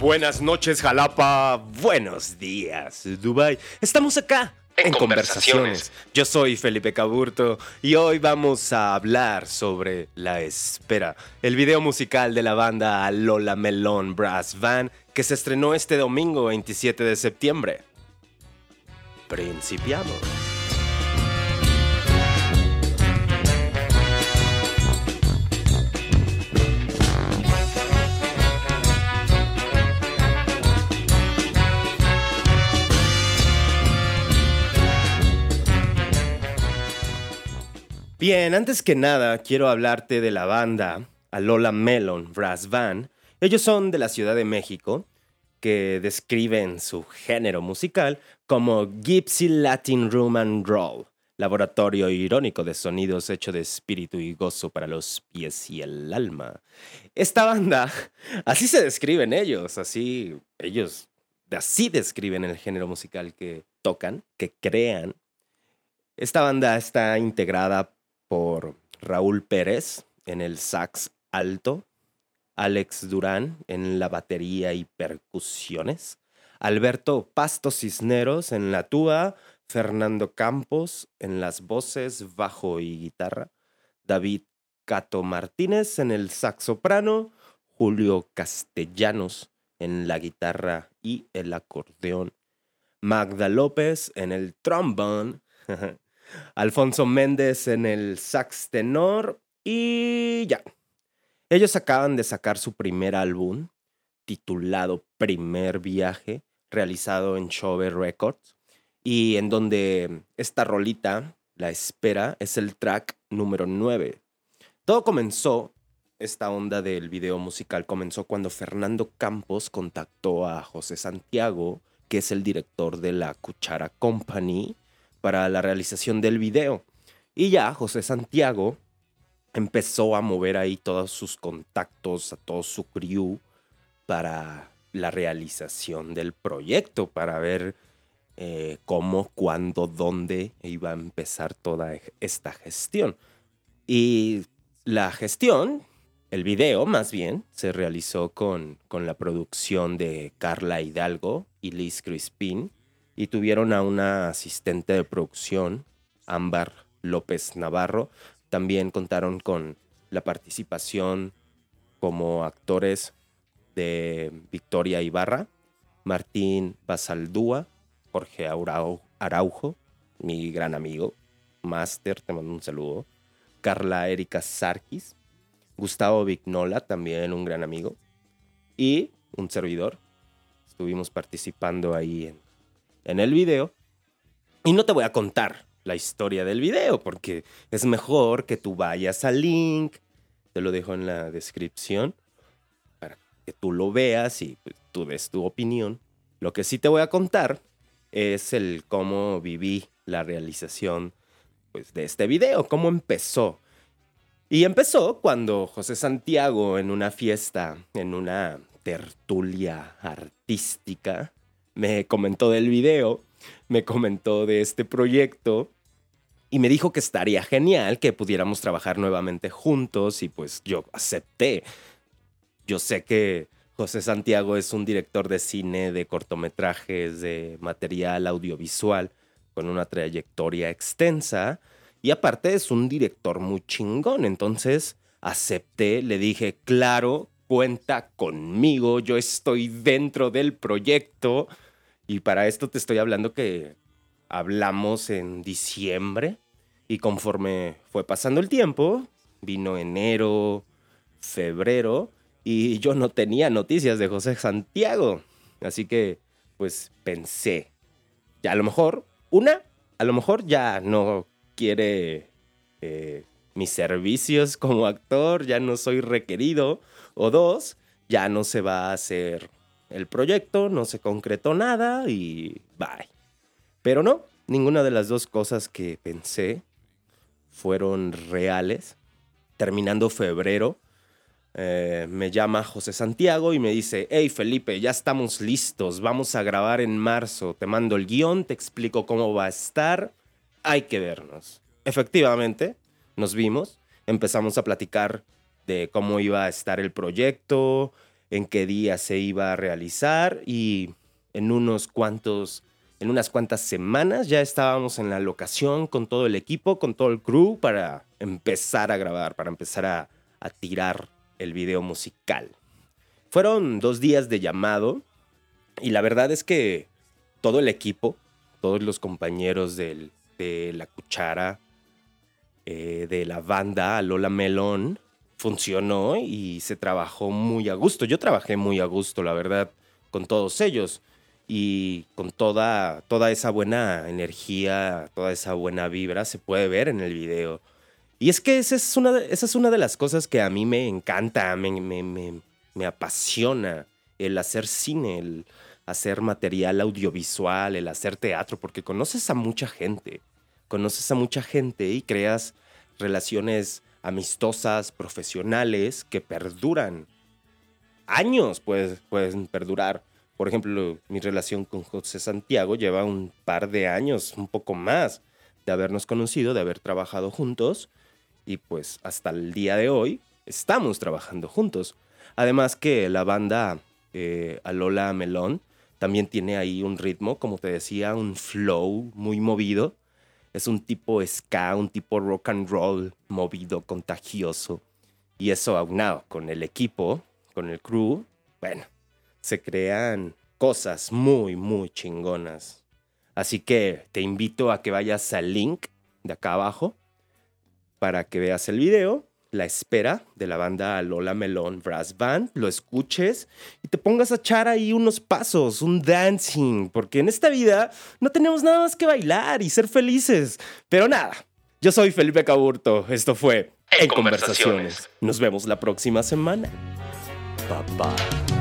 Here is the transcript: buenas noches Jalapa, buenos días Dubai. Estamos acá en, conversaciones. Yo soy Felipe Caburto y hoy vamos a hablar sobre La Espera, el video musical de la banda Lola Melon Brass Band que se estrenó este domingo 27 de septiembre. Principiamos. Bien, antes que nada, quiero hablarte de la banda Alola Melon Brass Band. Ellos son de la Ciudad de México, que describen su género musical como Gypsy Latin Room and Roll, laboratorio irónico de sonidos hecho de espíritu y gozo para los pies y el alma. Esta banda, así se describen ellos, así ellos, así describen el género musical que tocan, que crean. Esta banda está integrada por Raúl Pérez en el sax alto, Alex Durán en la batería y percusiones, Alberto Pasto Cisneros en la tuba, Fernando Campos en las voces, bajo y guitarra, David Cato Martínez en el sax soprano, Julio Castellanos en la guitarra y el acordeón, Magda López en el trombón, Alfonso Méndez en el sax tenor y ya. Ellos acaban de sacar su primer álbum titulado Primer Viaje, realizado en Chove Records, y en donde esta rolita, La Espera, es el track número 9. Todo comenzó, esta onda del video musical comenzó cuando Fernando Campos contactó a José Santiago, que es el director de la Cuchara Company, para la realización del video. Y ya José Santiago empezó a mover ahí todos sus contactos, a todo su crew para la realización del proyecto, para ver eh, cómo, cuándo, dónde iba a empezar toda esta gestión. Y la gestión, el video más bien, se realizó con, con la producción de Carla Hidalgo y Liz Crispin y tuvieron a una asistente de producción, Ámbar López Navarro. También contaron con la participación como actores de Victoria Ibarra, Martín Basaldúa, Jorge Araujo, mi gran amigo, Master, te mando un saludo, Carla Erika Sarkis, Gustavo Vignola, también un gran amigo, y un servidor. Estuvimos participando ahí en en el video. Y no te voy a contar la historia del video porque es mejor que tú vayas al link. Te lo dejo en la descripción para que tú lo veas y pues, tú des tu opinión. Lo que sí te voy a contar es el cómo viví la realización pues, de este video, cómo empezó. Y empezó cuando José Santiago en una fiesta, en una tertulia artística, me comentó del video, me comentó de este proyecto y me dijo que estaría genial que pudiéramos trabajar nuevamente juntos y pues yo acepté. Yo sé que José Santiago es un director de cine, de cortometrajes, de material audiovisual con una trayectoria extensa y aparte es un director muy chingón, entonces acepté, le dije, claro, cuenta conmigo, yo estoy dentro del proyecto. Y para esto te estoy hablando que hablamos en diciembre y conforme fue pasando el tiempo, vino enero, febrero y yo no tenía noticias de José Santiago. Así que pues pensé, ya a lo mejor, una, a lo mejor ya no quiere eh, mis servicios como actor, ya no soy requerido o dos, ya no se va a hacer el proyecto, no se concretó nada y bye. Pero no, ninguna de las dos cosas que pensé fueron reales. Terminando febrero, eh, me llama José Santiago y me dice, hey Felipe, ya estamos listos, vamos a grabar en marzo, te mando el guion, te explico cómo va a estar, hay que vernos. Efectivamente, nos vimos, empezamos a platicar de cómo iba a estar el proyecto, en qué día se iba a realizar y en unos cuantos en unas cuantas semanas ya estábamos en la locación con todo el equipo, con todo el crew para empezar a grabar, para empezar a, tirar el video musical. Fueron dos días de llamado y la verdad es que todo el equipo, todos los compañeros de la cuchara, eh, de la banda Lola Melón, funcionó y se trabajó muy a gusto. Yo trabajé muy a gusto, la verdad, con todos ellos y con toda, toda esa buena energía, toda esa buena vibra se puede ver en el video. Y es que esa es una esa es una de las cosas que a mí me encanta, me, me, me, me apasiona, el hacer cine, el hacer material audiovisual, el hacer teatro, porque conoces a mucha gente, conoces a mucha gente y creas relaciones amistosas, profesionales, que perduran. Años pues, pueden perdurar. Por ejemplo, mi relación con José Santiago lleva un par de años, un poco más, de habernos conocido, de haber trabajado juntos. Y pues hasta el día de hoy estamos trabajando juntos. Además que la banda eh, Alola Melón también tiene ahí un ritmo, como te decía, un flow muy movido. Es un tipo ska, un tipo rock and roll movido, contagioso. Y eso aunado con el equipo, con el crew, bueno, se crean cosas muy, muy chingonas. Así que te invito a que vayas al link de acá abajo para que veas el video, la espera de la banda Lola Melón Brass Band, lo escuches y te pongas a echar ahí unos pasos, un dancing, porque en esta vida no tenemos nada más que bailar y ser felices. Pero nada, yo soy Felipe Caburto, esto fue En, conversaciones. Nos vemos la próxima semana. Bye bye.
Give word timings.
buenas 0.00 0.40
noches 0.40 0.80
Jalapa, 0.80 1.56
buenos 1.56 2.38
días 2.38 3.02
Dubai. 3.20 3.58
Estamos 3.82 4.16
acá 4.16 4.54
en, 4.76 4.94
conversaciones. 4.94 5.92
Yo 6.14 6.24
soy 6.24 6.56
Felipe 6.56 6.94
Caburto 6.94 7.58
y 7.82 7.96
hoy 7.96 8.18
vamos 8.18 8.72
a 8.72 8.94
hablar 8.94 9.46
sobre 9.46 10.08
La 10.14 10.40
Espera, 10.40 11.16
el 11.42 11.54
video 11.54 11.82
musical 11.82 12.34
de 12.34 12.42
la 12.42 12.54
banda 12.54 13.10
Lola 13.10 13.56
Melon 13.56 14.16
Brass 14.16 14.58
Band 14.58 14.90
que 15.12 15.22
se 15.22 15.34
estrenó 15.34 15.74
este 15.74 15.98
domingo 15.98 16.46
27 16.46 17.04
de 17.04 17.16
septiembre. 17.16 17.82
Principiamos. 19.28 20.49
Bien, 38.20 38.54
antes 38.54 38.82
que 38.82 38.94
nada, 38.94 39.38
quiero 39.38 39.70
hablarte 39.70 40.20
de 40.20 40.30
la 40.30 40.44
banda 40.44 41.08
Alola 41.30 41.72
Melon 41.72 42.34
Brass 42.34 42.68
Band. 42.68 43.08
Ellos 43.40 43.62
son 43.62 43.90
de 43.90 43.96
la 43.96 44.10
Ciudad 44.10 44.36
de 44.36 44.44
México, 44.44 45.06
que 45.58 46.00
describen 46.02 46.80
su 46.80 47.02
género 47.04 47.62
musical 47.62 48.18
como 48.46 48.92
Gypsy 49.00 49.48
Latin 49.48 50.10
Room 50.10 50.36
and 50.36 50.66
Roll, 50.66 51.06
laboratorio 51.38 52.10
irónico 52.10 52.62
de 52.62 52.74
sonidos 52.74 53.30
hecho 53.30 53.52
de 53.52 53.60
espíritu 53.60 54.18
y 54.18 54.34
gozo 54.34 54.68
para 54.68 54.86
los 54.86 55.22
pies 55.32 55.70
y 55.70 55.80
el 55.80 56.12
alma. 56.12 56.60
Esta 57.14 57.46
banda, 57.46 57.90
así 58.44 58.68
se 58.68 58.82
describen 58.82 59.32
ellos, 59.32 59.78
así 59.78 60.36
ellos, 60.58 61.08
así 61.50 61.88
describen 61.88 62.44
el 62.44 62.58
género 62.58 62.86
musical 62.86 63.32
que 63.32 63.64
tocan, 63.80 64.24
que 64.36 64.52
crean. 64.60 65.14
Esta 66.18 66.42
banda 66.42 66.76
está 66.76 67.16
integrada 67.16 67.94
por 68.30 68.76
Raúl 69.00 69.42
Pérez 69.42 70.06
en 70.24 70.40
el 70.40 70.56
sax 70.56 71.10
alto, 71.32 71.84
Alex 72.54 73.10
Durán 73.10 73.58
en 73.66 73.98
la 73.98 74.08
batería 74.08 74.72
y 74.72 74.84
percusiones, 74.84 76.20
Alberto 76.60 77.28
Pasto 77.34 77.72
Cisneros 77.72 78.52
en 78.52 78.70
la 78.70 78.84
tuba, 78.84 79.34
Fernando 79.68 80.32
Campos 80.32 81.08
en 81.18 81.40
las 81.40 81.62
voces, 81.62 82.36
bajo 82.36 82.78
y 82.78 83.00
guitarra, 83.00 83.50
David 84.04 84.42
Cato 84.84 85.24
Martínez 85.24 85.98
en 85.98 86.12
el 86.12 86.30
sax 86.30 86.62
soprano, 86.62 87.32
Julio 87.66 88.28
Castellanos 88.34 89.50
en 89.80 90.06
la 90.06 90.20
guitarra 90.20 90.90
y 91.02 91.26
el 91.32 91.52
acordeón, 91.52 92.32
Magda 93.00 93.48
López 93.48 94.12
en 94.14 94.30
el 94.30 94.54
trombón, 94.54 95.42
Alfonso 96.54 97.06
Méndez 97.06 97.68
en 97.68 97.86
el 97.86 98.18
sax 98.18 98.68
tenor 98.70 99.40
y 99.64 100.46
ya. 100.46 100.62
Ellos 101.48 101.74
acaban 101.76 102.16
de 102.16 102.24
sacar 102.24 102.58
su 102.58 102.72
primer 102.72 103.16
álbum 103.16 103.68
titulado 104.24 105.04
Primer 105.18 105.80
Viaje, 105.80 106.42
realizado 106.70 107.36
en 107.36 107.48
Chove 107.48 107.90
Records, 107.90 108.54
y 109.02 109.36
en 109.36 109.48
donde 109.48 110.22
esta 110.36 110.62
rolita, 110.62 111.36
La 111.56 111.70
Espera, 111.70 112.36
es 112.38 112.56
el 112.56 112.76
track 112.76 113.16
número 113.30 113.66
9. 113.66 114.20
Todo 114.84 115.02
comenzó, 115.02 115.72
esta 116.20 116.50
onda 116.50 116.82
del 116.82 117.08
video 117.08 117.38
musical 117.38 117.86
comenzó 117.86 118.24
cuando 118.24 118.50
Fernando 118.50 119.10
Campos 119.18 119.70
contactó 119.70 120.46
a 120.46 120.62
José 120.62 120.96
Santiago, 120.96 121.80
que 122.06 122.18
es 122.18 122.30
el 122.30 122.42
director 122.42 122.98
de 122.98 123.12
la 123.12 123.34
Cuchara 123.34 123.88
Company, 123.88 124.76
para 125.20 125.48
la 125.48 125.62
realización 125.62 126.20
del 126.20 126.38
video. 126.38 126.84
Y 127.34 127.50
ya 127.50 127.72
José 127.74 128.02
Santiago 128.02 128.76
empezó 129.52 130.16
a 130.16 130.20
mover 130.20 130.56
ahí 130.56 130.76
todos 130.76 131.10
sus 131.10 131.36
contactos, 131.36 132.32
a 132.32 132.36
todo 132.36 132.62
su 132.62 132.84
crew 132.84 133.38
para 134.06 134.70
la 134.92 135.10
realización 135.10 136.14
del 136.14 136.32
proyecto, 136.32 137.06
para 137.08 137.38
ver 137.38 137.74
eh, 138.36 138.78
cómo, 138.84 139.30
cuándo, 139.34 139.86
dónde 139.86 140.52
iba 140.62 140.90
a 140.90 140.94
empezar 140.94 141.54
toda 141.54 141.94
esta 142.20 142.52
gestión. 142.52 143.16
Y 143.86 144.46
la 144.84 145.12
gestión, 145.12 145.82
el 146.30 146.44
video 146.44 146.86
más 146.86 147.12
bien, 147.12 147.44
se 147.52 147.72
realizó 147.72 148.30
con, 148.30 148.78
con 148.88 149.06
la 149.06 149.14
producción 149.14 149.98
de 149.98 150.32
Carla 150.38 150.80
Hidalgo 150.80 151.46
y 151.60 151.72
Liz 151.72 152.02
Crispin 152.02 152.70
y 153.20 153.26
tuvieron 153.26 153.74
a 153.74 153.82
una 153.82 154.30
asistente 154.30 154.94
de 154.94 155.04
producción, 155.04 155.84
Ámbar 156.24 156.86
López 157.02 157.54
Navarro. 157.54 158.08
También 158.48 158.90
contaron 158.90 159.40
con 159.40 159.76
la 160.08 160.24
participación 160.24 161.34
como 162.00 162.44
actores 162.44 163.12
de 163.74 164.32
Victoria 164.50 165.02
Ibarra, 165.02 165.48
Martín 166.02 166.76
Basaldúa, 166.86 167.68
Jorge 168.10 168.48
Araujo, 169.18 169.76
mi 170.18 170.50
gran 170.50 170.74
amigo, 170.74 171.12
Master, 171.60 172.22
te 172.22 172.32
mando 172.32 172.54
un 172.54 172.62
saludo, 172.62 173.04
Carla 173.60 174.08
Erika 174.08 174.40
Sarkis, 174.40 175.14
Gustavo 175.76 176.24
Vignola, 176.24 176.80
también 176.80 177.34
un 177.34 177.44
gran 177.44 177.64
amigo, 177.64 177.96
y 178.78 179.10
un 179.36 179.50
servidor. 179.50 179.98
Estuvimos 180.66 181.10
participando 181.10 181.94
ahí 181.94 182.28
en 182.28 182.49
en 183.04 183.20
el 183.20 183.32
video. 183.32 183.72
Y 184.64 184.72
no 184.72 184.84
te 184.84 184.92
voy 184.92 185.04
a 185.04 185.12
contar 185.12 185.66
la 185.84 185.94
historia 185.94 186.44
del 186.44 186.60
video 186.60 187.00
porque 187.00 187.44
es 187.70 187.84
mejor 187.84 188.46
que 188.46 188.56
tú 188.56 188.74
vayas 188.74 189.24
al 189.24 189.40
link. 189.40 189.96
Te 190.52 190.60
lo 190.60 190.72
dejo 190.72 190.94
en 190.94 191.06
la 191.06 191.30
descripción 191.30 192.14
para 192.98 193.18
que 193.46 193.52
tú 193.52 193.72
lo 193.72 193.92
veas 193.92 194.42
y 194.42 194.56
pues, 194.62 194.76
tú 194.92 195.04
des 195.04 195.30
tu 195.30 195.44
opinión. 195.44 196.00
Lo 196.40 196.52
que 196.52 196.64
sí 196.64 196.78
te 196.78 196.88
voy 196.88 197.02
a 197.02 197.08
contar 197.08 197.60
es 198.12 198.52
el 198.52 198.84
cómo 198.88 199.40
viví 199.40 199.86
la 200.04 200.22
realización 200.22 201.12
pues, 201.72 201.94
de 201.94 202.04
este 202.04 202.26
video, 202.26 202.68
cómo 202.68 202.88
empezó. 202.88 203.58
Y 204.48 204.64
empezó 204.64 205.20
cuando 205.20 205.68
José 205.68 205.94
Santiago 205.94 206.78
en 206.78 206.90
una 206.90 207.12
fiesta, 207.12 207.78
en 207.94 208.14
una 208.14 208.58
tertulia 208.82 209.96
artística, 210.00 211.32
me 211.80 212.06
comentó 212.06 212.50
del 212.50 212.68
video, 212.68 213.24
me 213.68 213.86
comentó 213.86 214.44
de 214.44 214.60
este 214.60 214.84
proyecto 214.84 215.70
y 216.50 216.58
me 216.58 216.68
dijo 216.68 216.92
que 216.92 217.00
estaría 217.00 217.42
genial 217.42 217.98
que 217.98 218.12
pudiéramos 218.12 218.60
trabajar 218.60 218.98
nuevamente 218.98 219.48
juntos 219.48 220.22
y 220.22 220.28
pues 220.28 220.60
yo 220.62 220.84
acepté. 220.92 221.64
Yo 222.66 222.78
sé 222.78 223.02
que 223.02 223.48
José 223.72 224.02
Santiago 224.02 224.58
es 224.58 224.74
un 224.74 224.84
director 224.84 225.26
de 225.28 225.38
cine, 225.38 225.90
de 225.90 226.06
cortometrajes, 226.06 227.22
de 227.22 227.56
material 227.60 228.26
audiovisual 228.26 229.10
con 229.54 229.66
una 229.66 229.86
trayectoria 229.86 230.68
extensa 230.68 231.60
y 232.02 232.10
aparte 232.10 232.52
es 232.52 232.70
un 232.70 232.90
director 232.90 233.40
muy 233.40 233.62
chingón, 233.66 234.26
entonces 234.26 234.98
acepté, 235.22 236.02
le 236.02 236.18
dije, 236.18 236.58
claro, 236.64 237.30
cuenta 237.46 238.10
conmigo, 238.16 239.00
yo 239.00 239.16
estoy 239.16 239.68
dentro 239.68 240.30
del 240.30 240.52
proyecto. 240.52 241.48
Y 242.10 242.18
para 242.18 242.48
esto 242.48 242.68
te 242.68 242.76
estoy 242.76 242.98
hablando 242.98 243.34
que 243.34 243.76
hablamos 244.28 245.10
en 245.10 245.42
diciembre 245.42 246.38
y 246.88 246.98
conforme 246.98 247.76
fue 247.92 248.04
pasando 248.04 248.40
el 248.40 248.48
tiempo, 248.48 249.06
vino 249.42 249.78
enero, 249.78 250.64
febrero 251.20 252.10
y 252.42 252.80
yo 252.80 252.96
no 252.96 253.10
tenía 253.10 253.48
noticias 253.48 254.00
de 254.00 254.08
José 254.08 254.34
Santiago. 254.34 255.22
Así 255.60 255.84
que 255.84 256.18
pues 256.56 256.90
pensé, 257.04 257.70
ya 258.42 258.50
a 258.50 258.56
lo 258.56 258.64
mejor, 258.64 259.06
una, 259.30 259.62
a 259.98 260.02
lo 260.02 260.12
mejor 260.12 260.44
ya 260.44 260.80
no 260.80 261.28
quiere 261.54 262.32
eh, 262.80 263.22
mis 263.54 263.70
servicios 263.70 264.56
como 264.56 264.86
actor, 264.86 265.46
ya 265.46 265.60
no 265.60 265.76
soy 265.76 266.00
requerido 266.00 266.80
o 267.14 267.30
dos, 267.30 267.76
ya 268.08 268.28
no 268.28 268.42
se 268.42 268.62
va 268.62 268.90
a 268.90 268.94
hacer 268.94 269.48
el 269.90 270.06
proyecto, 270.06 270.68
no 270.68 270.84
se 270.84 271.00
concretó 271.00 271.54
nada 271.54 272.08
y 272.08 272.60
bye. 272.78 273.08
Pero 273.82 274.02
no, 274.02 274.22
ninguna 274.46 274.82
de 274.82 274.90
las 274.90 275.08
dos 275.08 275.26
cosas 275.26 275.68
que 275.68 275.98
pensé 276.02 276.62
fueron 277.50 278.12
reales. 278.12 278.96
Terminando 279.56 280.08
febrero, 280.08 280.78
eh, 281.54 282.06
me 282.08 282.30
llama 282.30 282.62
José 282.62 282.92
Santiago 282.92 283.52
y 283.52 283.58
me 283.58 283.70
dice, 283.70 284.06
hey 284.10 284.28
Felipe, 284.28 284.80
ya 284.80 284.90
estamos 284.90 285.40
listos, 285.40 286.00
vamos 286.00 286.34
a 286.34 286.42
grabar 286.42 286.80
en 286.80 286.96
marzo, 286.96 287.54
te 287.58 287.66
mando 287.66 287.96
el 287.96 288.06
guion, 288.06 288.44
te 288.44 288.54
explico 288.54 289.04
cómo 289.04 289.34
va 289.34 289.46
a 289.46 289.48
estar, 289.48 290.12
hay 290.62 290.82
que 290.82 291.00
vernos. 291.00 291.60
Efectivamente, 291.84 292.76
nos 293.16 293.34
vimos, 293.34 293.78
empezamos 294.06 294.58
a 294.58 294.64
platicar 294.64 295.24
de 295.66 295.90
cómo 295.92 296.20
iba 296.20 296.44
a 296.44 296.48
estar 296.48 296.78
el 296.78 296.92
proyecto, 296.92 297.92
en 298.30 298.46
qué 298.46 298.66
día 298.66 298.98
se 298.98 299.18
iba 299.18 299.52
a 299.52 299.56
realizar 299.56 300.40
y 300.46 300.94
en 301.32 301.52
unos 301.52 301.88
cuantos 301.88 302.62
en 303.00 303.08
unas 303.08 303.30
cuantas 303.30 303.62
semanas 303.62 304.28
ya 304.28 304.42
estábamos 304.42 304.98
en 304.98 305.08
la 305.08 305.20
locación 305.20 305.86
con 305.86 306.06
todo 306.06 306.26
el 306.26 306.34
equipo, 306.34 306.78
con 306.78 306.92
todo 306.92 307.08
el 307.08 307.22
crew 307.22 307.58
para 307.58 308.04
empezar 308.18 308.92
a 308.92 308.98
grabar, 308.98 309.34
para 309.36 309.48
empezar 309.48 309.86
a, 309.86 310.08
tirar 310.58 311.08
el 311.38 311.54
video 311.54 311.80
musical. 311.80 312.50
Fueron 313.30 313.80
dos 313.80 314.00
días 314.00 314.28
de 314.28 314.40
llamado 314.40 315.02
y 315.80 315.90
la 315.90 316.02
verdad 316.02 316.30
es 316.30 316.44
que 316.44 316.88
todo 317.40 317.58
el 317.58 317.68
equipo, 317.68 318.16
todos 318.60 318.82
los 318.82 318.98
compañeros 318.98 319.76
de 319.76 320.10
la 320.74 320.86
cuchara, 320.86 321.58
eh, 322.66 323.06
de 323.08 323.24
la 323.24 323.40
banda 323.40 324.00
Lola 324.02 324.28
Melón, 324.28 325.00
funcionó 325.40 326.16
y 326.16 326.60
se 326.60 326.76
trabajó 326.76 327.30
muy 327.30 327.70
a 327.70 327.74
gusto. 327.74 328.04
Yo 328.04 328.18
trabajé 328.18 328.58
muy 328.58 328.78
a 328.78 328.84
gusto, 328.84 329.22
la 329.22 329.32
verdad, 329.32 329.70
con 330.10 330.26
todos 330.26 330.60
ellos 330.60 331.00
y 331.48 332.04
con 332.14 332.30
toda, 332.30 333.00
toda 333.08 333.30
esa 333.30 333.48
buena 333.48 334.06
energía, 334.10 335.10
toda 335.14 335.32
esa 335.32 335.54
buena 335.54 335.88
vibra 335.88 336.26
se 336.26 336.38
puede 336.38 336.68
ver 336.68 336.88
en 336.88 337.00
el 337.00 337.14
video. 337.14 337.62
Y 338.18 338.28
es 338.28 338.42
que 338.42 338.58
esa 338.58 338.76
es 338.76 338.98
una 338.98 339.18
esa 339.18 339.46
es 339.46 339.54
una 339.54 339.70
de 339.70 339.78
las 339.78 339.96
cosas 339.96 340.28
que 340.28 340.42
a 340.42 340.50
mí 340.50 340.66
me 340.66 340.86
encanta, 340.86 341.56
me, 341.56 341.70
me, 341.80 342.02
me, 342.02 342.42
me 342.74 342.84
apasiona, 342.84 343.86
el 344.18 344.36
hacer 344.36 344.66
cine, 344.66 345.18
el 345.20 345.46
hacer 345.86 346.20
material 346.20 346.82
audiovisual, 346.82 347.76
el 347.76 347.88
hacer 347.88 348.18
teatro, 348.18 348.58
porque 348.58 348.82
conoces 348.82 349.30
a 349.30 349.34
mucha 349.34 349.66
gente, 349.66 350.20
conoces 350.68 351.10
a 351.10 351.14
mucha 351.14 351.40
gente 351.40 351.88
y 351.88 352.02
creas 352.02 352.52
relaciones 352.98 353.82
amistosas, 354.02 354.92
profesionales, 354.92 356.04
que 356.04 356.20
perduran. 356.20 357.06
Años 358.06 358.60
pues, 358.60 359.00
pueden 359.08 359.46
perdurar. 359.46 360.02
Por 360.36 360.48
ejemplo, 360.48 360.98
mi 361.08 361.20
relación 361.20 361.64
con 361.64 361.82
José 361.82 362.18
Santiago 362.18 362.74
lleva 362.74 363.04
un 363.04 363.32
par 363.44 363.70
de 363.70 363.88
años, 363.88 364.34
un 364.36 364.48
poco 364.48 364.74
más, 364.74 365.22
de 365.66 365.72
habernos 365.72 366.06
conocido, 366.06 366.54
de 366.54 366.60
haber 366.60 366.80
trabajado 366.80 367.30
juntos. 367.30 367.90
Y 368.46 368.56
pues 368.56 368.98
hasta 369.02 369.30
el 369.30 369.52
día 369.52 369.76
de 369.76 369.90
hoy 369.90 370.20
estamos 370.46 370.98
trabajando 370.98 371.46
juntos. 371.46 371.94
Además 372.36 372.74
que 372.74 373.08
la 373.08 373.24
banda 373.24 373.78
eh, 374.12 374.60
Alola 374.64 375.12
Melón 375.12 375.60
también 375.98 376.26
tiene 376.26 376.56
ahí 376.56 376.82
un 376.82 376.96
ritmo, 376.96 377.38
como 377.38 377.58
te 377.58 377.70
decía, 377.70 378.14
un 378.14 378.34
flow 378.34 379.12
muy 379.14 379.40
movido. 379.40 379.94
Es 380.52 380.66
un 380.66 380.80
tipo 380.80 381.24
ska, 381.24 381.76
un 381.76 381.88
tipo 381.88 382.18
rock 382.18 382.48
and 382.48 382.68
roll 382.68 383.14
movido, 383.28 383.82
contagioso. 383.82 384.82
Y 385.38 385.50
eso 385.50 385.76
aunado 385.76 386.24
con 386.28 386.50
el 386.50 386.62
equipo, 386.62 387.22
con 387.54 387.70
el 387.70 387.80
crew, 387.80 388.24
bueno, 388.60 388.84
se 389.40 389.62
crean 389.62 390.34
cosas 390.58 391.12
muy, 391.12 391.56
muy 391.56 391.88
chingonas. 391.88 392.84
Así 393.34 393.60
que 393.60 394.06
te 394.12 394.20
invito 394.20 394.72
a 394.72 394.82
que 394.82 394.90
vayas 394.90 395.32
al 395.32 395.54
link 395.54 395.86
de 396.24 396.32
acá 396.32 396.54
abajo 396.54 396.96
para 397.98 398.24
que 398.24 398.40
veas 398.40 398.68
el 398.68 398.78
video, 398.78 399.29
la 399.50 399.64
espera 399.64 400.24
de 400.36 400.46
la 400.46 400.56
banda 400.56 401.00
Lola 401.02 401.34
Melón 401.34 401.80
Brass 401.80 402.16
Band, 402.16 402.50
lo 402.54 402.68
escuches 402.68 403.48
y 403.82 403.88
te 403.88 403.98
pongas 403.98 404.32
a 404.32 404.36
echar 404.36 404.68
ahí 404.68 404.92
unos 404.92 405.20
pasos, 405.20 405.82
un 405.82 406.02
dancing, 406.02 406.88
porque 406.88 407.18
en 407.18 407.28
esta 407.28 407.48
vida 407.48 407.90
no 408.20 408.30
tenemos 408.30 408.62
nada 408.62 408.78
más 408.78 408.96
que 408.96 409.06
bailar 409.06 409.62
y 409.62 409.70
ser 409.70 409.88
felices. 409.88 410.58
Pero 410.88 411.08
nada, 411.08 411.32
yo 411.80 411.92
soy 411.92 412.10
Felipe 412.10 412.44
Caburto, 412.44 413.06
esto 413.08 413.34
fue 413.34 413.72
En, 413.98 414.08
conversaciones. 414.08 415.08
Nos 415.20 415.40
vemos 415.40 415.66
la 415.66 415.80
próxima 415.80 416.22
semana. 416.22 416.68
Bye 417.68 417.96
bye. 417.96 418.59